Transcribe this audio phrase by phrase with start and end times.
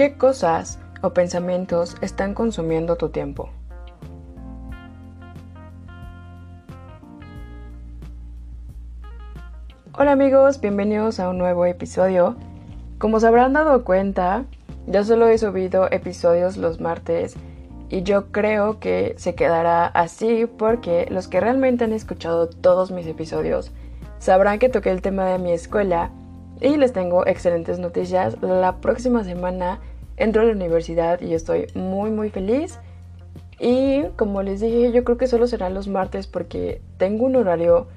[0.00, 3.50] ¿Qué cosas o pensamientos están consumiendo tu tiempo?
[9.92, 12.36] Hola amigos, bienvenidos a un nuevo episodio.
[12.96, 14.46] Como se habrán dado cuenta,
[14.86, 17.34] yo solo he subido episodios los martes
[17.90, 23.06] y yo creo que se quedará así porque los que realmente han escuchado todos mis
[23.06, 23.70] episodios
[24.18, 26.10] sabrán que toqué el tema de mi escuela
[26.60, 28.36] y les tengo excelentes noticias.
[28.42, 29.80] La próxima semana
[30.20, 32.78] entro a la universidad y estoy muy muy feliz.
[33.58, 37.88] Y como les dije, yo creo que solo serán los martes porque tengo un horario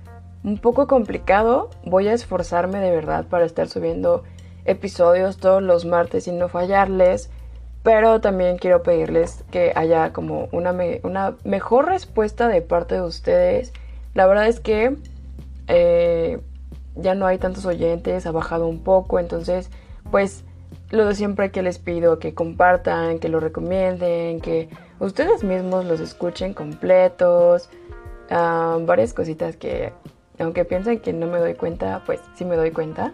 [0.43, 1.69] un poco complicado.
[1.85, 4.23] Voy a esforzarme de verdad para estar subiendo
[4.65, 7.29] episodios todos los martes y no fallarles.
[7.83, 13.73] Pero también quiero pedirles que haya como una, una mejor respuesta de parte de ustedes.
[14.13, 14.95] La verdad es que
[15.67, 16.39] eh,
[16.95, 19.69] ya no hay tantos oyentes, ha bajado un poco, entonces
[20.11, 20.43] pues
[20.93, 24.69] lo de siempre que les pido que compartan, que lo recomienden, que
[24.99, 27.71] ustedes mismos los escuchen completos,
[28.29, 29.91] ah, varias cositas que
[30.37, 33.11] aunque piensen que no me doy cuenta, pues sí me doy cuenta.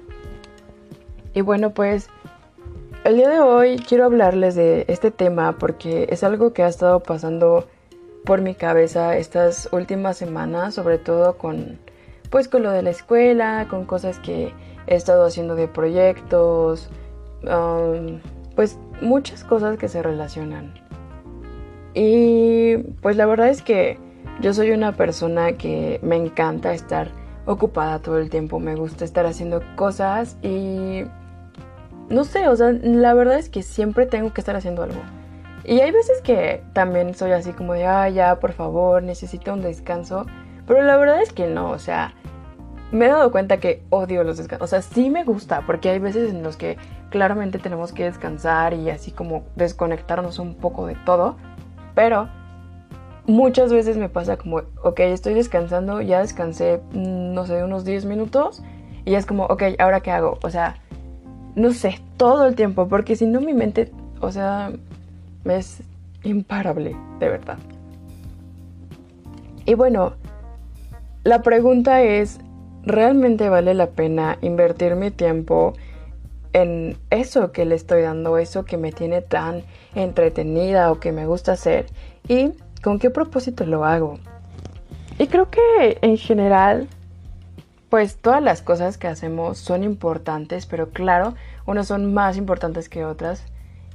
[1.33, 2.09] Y bueno, pues
[3.05, 6.99] el día de hoy quiero hablarles de este tema porque es algo que ha estado
[6.99, 7.66] pasando
[8.25, 11.80] por mi cabeza estas últimas semanas, sobre todo con
[12.30, 14.52] pues con lo de la escuela, con cosas que
[14.86, 16.89] he estado haciendo de proyectos,
[17.43, 18.19] um,
[18.55, 20.73] pues muchas cosas que se relacionan.
[21.93, 23.97] Y pues la verdad es que
[24.41, 27.09] yo soy una persona que me encanta estar
[27.45, 31.03] ocupada todo el tiempo, me gusta estar haciendo cosas y
[32.09, 35.01] no sé, o sea, la verdad es que siempre tengo que estar haciendo algo.
[35.63, 39.61] Y hay veces que también soy así como de, ah, ya, por favor, necesito un
[39.61, 40.25] descanso.
[40.65, 42.13] Pero la verdad es que no, o sea,
[42.91, 44.65] me he dado cuenta que odio los descansos.
[44.65, 46.77] O sea, sí me gusta, porque hay veces en los que
[47.09, 51.36] claramente tenemos que descansar y así como desconectarnos un poco de todo.
[51.95, 52.30] Pero
[53.25, 58.05] muchas veces me pasa como, ok, estoy descansando, ya descansé, mm, no sé, unos 10
[58.05, 58.64] minutos.
[59.05, 60.39] Y es como, ok, ¿ahora qué hago?
[60.43, 60.77] O sea,
[61.55, 64.71] no sé, todo el tiempo, porque si no mi mente, o sea,
[65.45, 65.83] es
[66.23, 67.58] imparable, de verdad.
[69.65, 70.14] Y bueno,
[71.23, 72.39] la pregunta es,
[72.83, 75.73] ¿realmente vale la pena invertir mi tiempo
[76.53, 79.63] en eso que le estoy dando, eso que me tiene tan
[79.95, 81.85] entretenida o que me gusta hacer?
[82.27, 82.51] ¿Y
[82.81, 84.19] con qué propósito lo hago?
[85.17, 86.87] Y creo que en general
[87.89, 91.33] pues todas las cosas que hacemos son importantes, pero claro,
[91.65, 93.43] unas son más importantes que otras.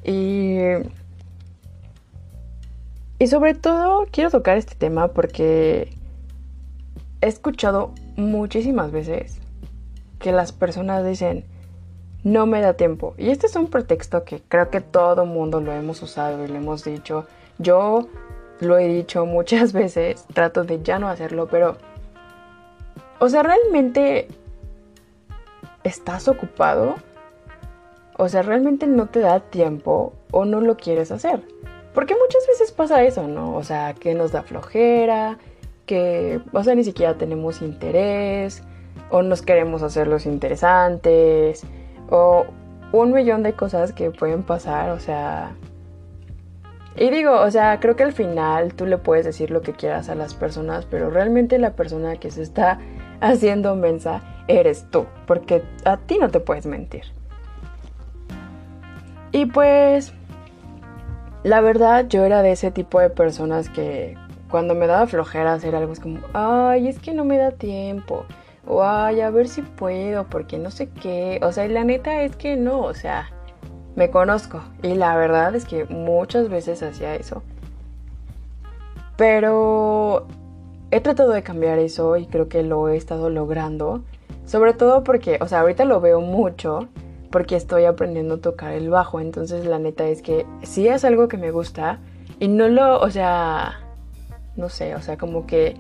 [0.02, 0.58] Y,
[3.18, 5.96] y sobre todo quiero tocar este tema porque
[7.20, 9.38] he escuchado muchísimas veces
[10.18, 11.44] que las personas dicen,
[12.22, 13.14] no me da tiempo.
[13.18, 16.56] Y este es un pretexto que creo que todo mundo lo hemos usado y lo
[16.56, 17.26] hemos dicho.
[17.58, 18.08] Yo
[18.60, 21.76] lo he dicho muchas veces, trato de ya no hacerlo, pero
[23.20, 24.28] o sea, ¿realmente
[25.82, 26.96] estás ocupado?
[28.16, 31.40] O sea, ¿realmente no te da tiempo o no lo quieres hacer?
[31.94, 33.54] Porque muchas veces pasa eso, ¿no?
[33.54, 35.38] O sea, que nos da flojera,
[35.86, 38.62] que, o sea, ni siquiera tenemos interés,
[39.10, 41.64] o nos queremos hacer los interesantes,
[42.10, 42.46] o
[42.92, 45.52] un millón de cosas que pueden pasar, o sea...
[46.96, 50.08] Y digo, o sea, creo que al final tú le puedes decir lo que quieras
[50.08, 52.78] a las personas, pero realmente la persona que se está
[53.20, 57.02] haciendo mensa eres tú, porque a ti no te puedes mentir.
[59.32, 60.14] Y pues,
[61.42, 64.16] la verdad, yo era de ese tipo de personas que
[64.54, 68.24] cuando me daba flojera hacer algo es como, ay, es que no me da tiempo.
[68.64, 71.40] O ay, a ver si puedo, porque no sé qué.
[71.42, 73.30] O sea, y la neta es que no, o sea,
[73.96, 74.60] me conozco.
[74.80, 77.42] Y la verdad es que muchas veces hacía eso.
[79.16, 80.28] Pero
[80.92, 84.04] he tratado de cambiar eso y creo que lo he estado logrando.
[84.46, 86.86] Sobre todo porque, o sea, ahorita lo veo mucho
[87.32, 89.18] porque estoy aprendiendo a tocar el bajo.
[89.18, 91.98] Entonces la neta es que sí es algo que me gusta
[92.38, 93.80] y no lo, o sea,
[94.56, 95.76] no sé, o sea, como que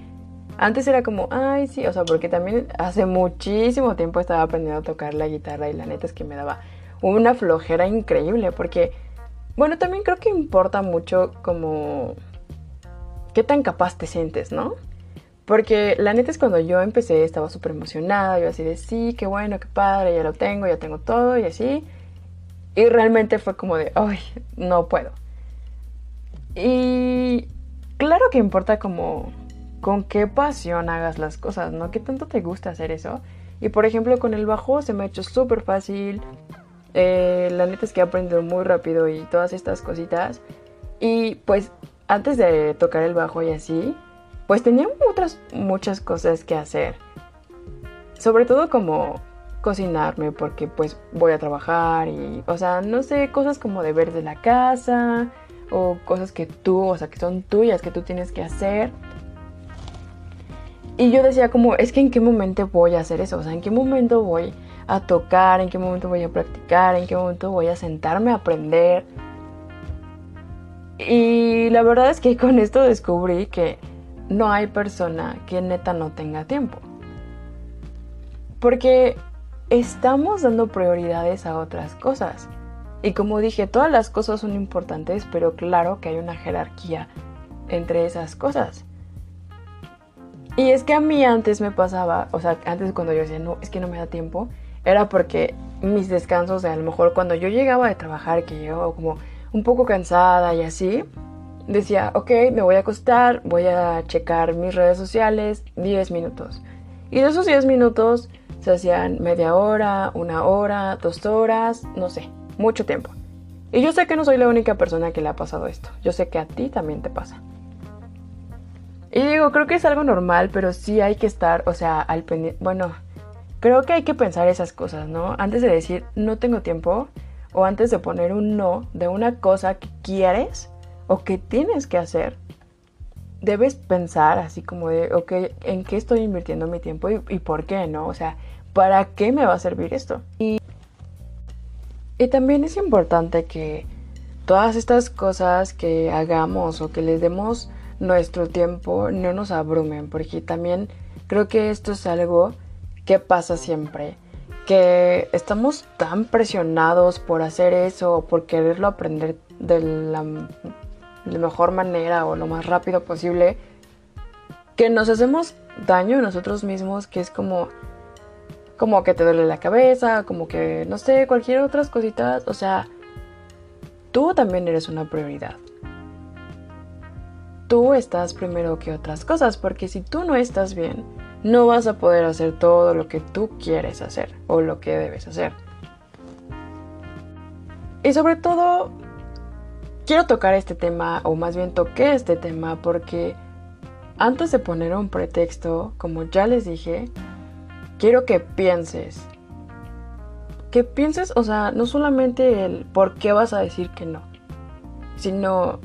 [0.56, 4.82] antes era como, ay, sí, o sea, porque también hace muchísimo tiempo estaba aprendiendo a
[4.82, 6.60] tocar la guitarra y la neta es que me daba
[7.02, 8.92] una flojera increíble porque,
[9.56, 12.14] bueno, también creo que importa mucho como
[13.34, 14.74] qué tan capaz te sientes, ¿no?
[15.44, 19.26] Porque la neta es cuando yo empecé estaba súper emocionada, yo así de sí, qué
[19.26, 21.84] bueno, qué padre, ya lo tengo, ya tengo todo y así.
[22.76, 24.18] Y realmente fue como de, ay,
[24.56, 25.10] no puedo.
[26.54, 27.48] Y
[27.96, 29.32] claro que importa como
[29.80, 31.90] con qué pasión hagas las cosas, ¿no?
[31.90, 33.20] ¿Qué tanto te gusta hacer eso?
[33.60, 36.22] Y por ejemplo con el bajo se me ha hecho súper fácil.
[36.94, 40.40] Eh, la neta es que he aprendido muy rápido y todas estas cositas.
[41.00, 41.70] Y pues
[42.08, 43.94] antes de tocar el bajo y así,
[44.46, 46.96] pues tenía otras muchas cosas que hacer.
[48.18, 49.20] Sobre todo como
[49.60, 54.22] cocinarme porque pues voy a trabajar y, o sea, no sé, cosas como deber de
[54.22, 55.30] la casa
[55.70, 58.90] o cosas que tú, o sea, que son tuyas, que tú tienes que hacer.
[60.96, 63.52] Y yo decía como, es que en qué momento voy a hacer eso, o sea,
[63.52, 64.54] en qué momento voy
[64.86, 68.36] a tocar, en qué momento voy a practicar, en qué momento voy a sentarme a
[68.36, 69.04] aprender.
[70.98, 73.78] Y la verdad es que con esto descubrí que
[74.28, 76.78] no hay persona que neta no tenga tiempo.
[78.60, 79.16] Porque
[79.70, 82.48] estamos dando prioridades a otras cosas.
[83.04, 87.08] Y como dije, todas las cosas son importantes, pero claro que hay una jerarquía
[87.68, 88.86] entre esas cosas.
[90.56, 93.58] Y es que a mí antes me pasaba, o sea, antes cuando yo decía, no,
[93.60, 94.48] es que no me da tiempo,
[94.86, 99.18] era porque mis descansos, a lo mejor cuando yo llegaba de trabajar, que llegaba como
[99.52, 101.04] un poco cansada y así,
[101.68, 106.62] decía, ok, me voy a acostar, voy a checar mis redes sociales 10 minutos.
[107.10, 108.30] Y de esos 10 minutos
[108.60, 113.10] se hacían media hora, una hora, dos horas, no sé, mucho tiempo.
[113.72, 115.88] Y yo sé que no soy la única persona que le ha pasado esto.
[116.02, 117.40] Yo sé que a ti también te pasa.
[119.10, 122.24] Y digo, creo que es algo normal, pero sí hay que estar, o sea, al
[122.24, 122.62] pendiente.
[122.62, 122.92] Bueno,
[123.60, 125.36] creo que hay que pensar esas cosas, ¿no?
[125.38, 127.08] Antes de decir no tengo tiempo,
[127.54, 130.68] o antes de poner un no de una cosa que quieres
[131.06, 132.36] o que tienes que hacer,
[133.40, 137.86] debes pensar así como de, ok, ¿en qué estoy invirtiendo mi tiempo y, por qué,
[137.86, 138.06] no?
[138.06, 138.36] O sea,
[138.72, 140.22] ¿para qué me va a servir esto?
[140.38, 140.58] Y,
[142.18, 143.86] y también es importante que
[144.46, 150.40] todas estas cosas que hagamos o que les demos nuestro tiempo no nos abrumen, porque
[150.40, 150.88] también
[151.26, 152.52] creo que esto es algo
[153.04, 154.16] que pasa siempre,
[154.66, 160.24] que estamos tan presionados por hacer eso, por quererlo aprender de la,
[161.24, 163.56] mejor manera o lo más rápido posible,
[164.76, 165.54] que nos hacemos
[165.86, 167.68] daño a nosotros mismos, que es como
[168.76, 172.88] como que te duele la cabeza, como que no sé, cualquier otras cositas, o sea,
[174.12, 175.56] tú también eres una prioridad
[177.74, 181.04] tú estás primero que otras cosas, porque si tú no estás bien,
[181.42, 185.26] no vas a poder hacer todo lo que tú quieres hacer o lo que debes
[185.26, 185.52] hacer.
[188.02, 188.92] Y sobre todo,
[190.06, 193.34] quiero tocar este tema, o más bien toqué este tema, porque
[194.18, 197.06] antes de poner un pretexto, como ya les dije,
[197.98, 199.26] quiero que pienses.
[200.70, 204.22] Que pienses, o sea, no solamente el por qué vas a decir que no,
[205.16, 205.78] sino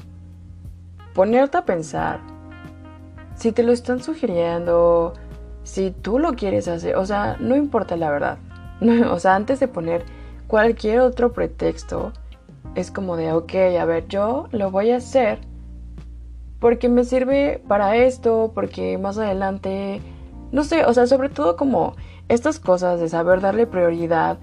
[1.13, 2.19] ponerte a pensar
[3.35, 5.13] si te lo están sugiriendo,
[5.63, 8.37] si tú lo quieres hacer, o sea, no importa la verdad.
[9.11, 10.03] o sea, antes de poner
[10.47, 12.11] cualquier otro pretexto,
[12.75, 15.39] es como de, ok, a ver, yo lo voy a hacer
[16.59, 20.01] porque me sirve para esto, porque más adelante,
[20.51, 21.95] no sé, o sea, sobre todo como
[22.27, 24.37] estas cosas de saber darle prioridad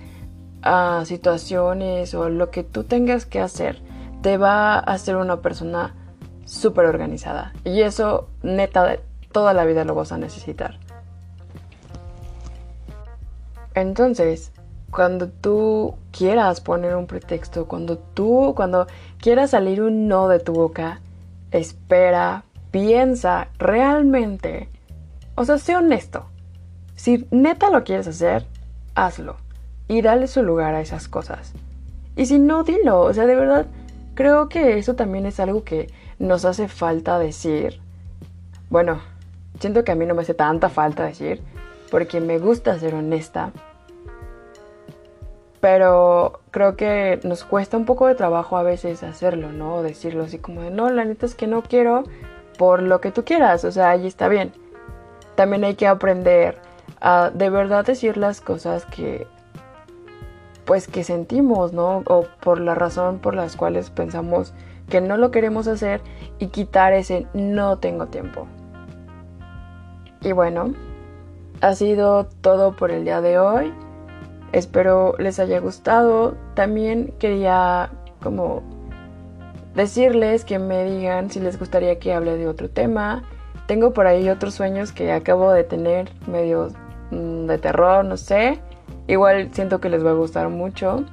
[0.62, 3.80] a situaciones o lo que tú tengas que hacer,
[4.22, 5.94] te va a hacer una persona
[6.44, 7.52] súper organizada.
[7.64, 8.96] Y eso, neta,
[9.32, 10.78] toda la vida lo vas a necesitar.
[13.74, 14.52] Entonces,
[14.90, 18.86] cuando tú quieras poner un pretexto, cuando tú, cuando
[19.18, 21.00] quieras salir un no de tu boca,
[21.50, 24.70] espera, piensa realmente.
[25.36, 26.26] O sea, sé honesto.
[26.96, 28.46] Si neta lo quieres hacer,
[28.94, 29.36] hazlo.
[29.86, 31.52] Y dale su lugar a esas cosas.
[32.16, 33.02] Y si no, dilo.
[33.02, 33.66] O sea, de verdad,
[34.14, 35.88] creo que eso también es algo que
[36.18, 37.80] nos hace falta decir.
[38.70, 39.00] Bueno,
[39.60, 41.42] siento que a mí no me hace tanta falta decir,
[41.90, 43.52] porque me gusta ser honesta.
[45.60, 49.82] Pero creo que nos cuesta un poco de trabajo a veces hacerlo, ¿no?
[49.82, 52.04] Decirlo así como de, no, la neta es que no quiero
[52.58, 54.52] por lo que tú quieras, o sea, ahí está bien.
[55.36, 56.58] También hay que aprender
[57.00, 59.26] a de verdad decir las cosas que
[60.64, 62.02] pues que sentimos, ¿no?
[62.06, 64.52] O por la razón por las cuales pensamos
[64.88, 66.00] que no lo queremos hacer
[66.38, 68.46] y quitar ese no tengo tiempo.
[70.22, 70.74] Y bueno,
[71.60, 73.72] ha sido todo por el día de hoy.
[74.52, 76.34] Espero les haya gustado.
[76.54, 77.90] También quería
[78.20, 78.62] como
[79.74, 83.22] decirles que me digan si les gustaría que hable de otro tema.
[83.66, 86.68] Tengo por ahí otros sueños que acabo de tener, medio
[87.10, 88.60] mm, de terror, no sé.
[89.08, 91.04] Igual siento que les va a gustar mucho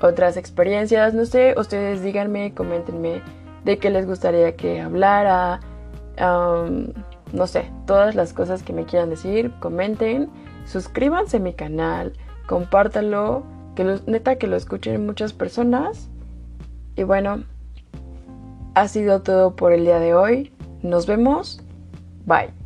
[0.00, 3.22] otras experiencias, no sé, ustedes díganme, coméntenme
[3.64, 5.60] de qué les gustaría que hablara,
[7.32, 10.30] no sé, todas las cosas que me quieran decir, comenten,
[10.64, 12.12] suscríbanse a mi canal,
[12.46, 16.08] compártanlo, Que neta que lo escuchen muchas personas.
[16.96, 17.44] Y bueno,
[18.74, 20.52] ha sido todo por el día de hoy.
[20.88, 21.60] Nos vemos.
[22.26, 22.57] Bye.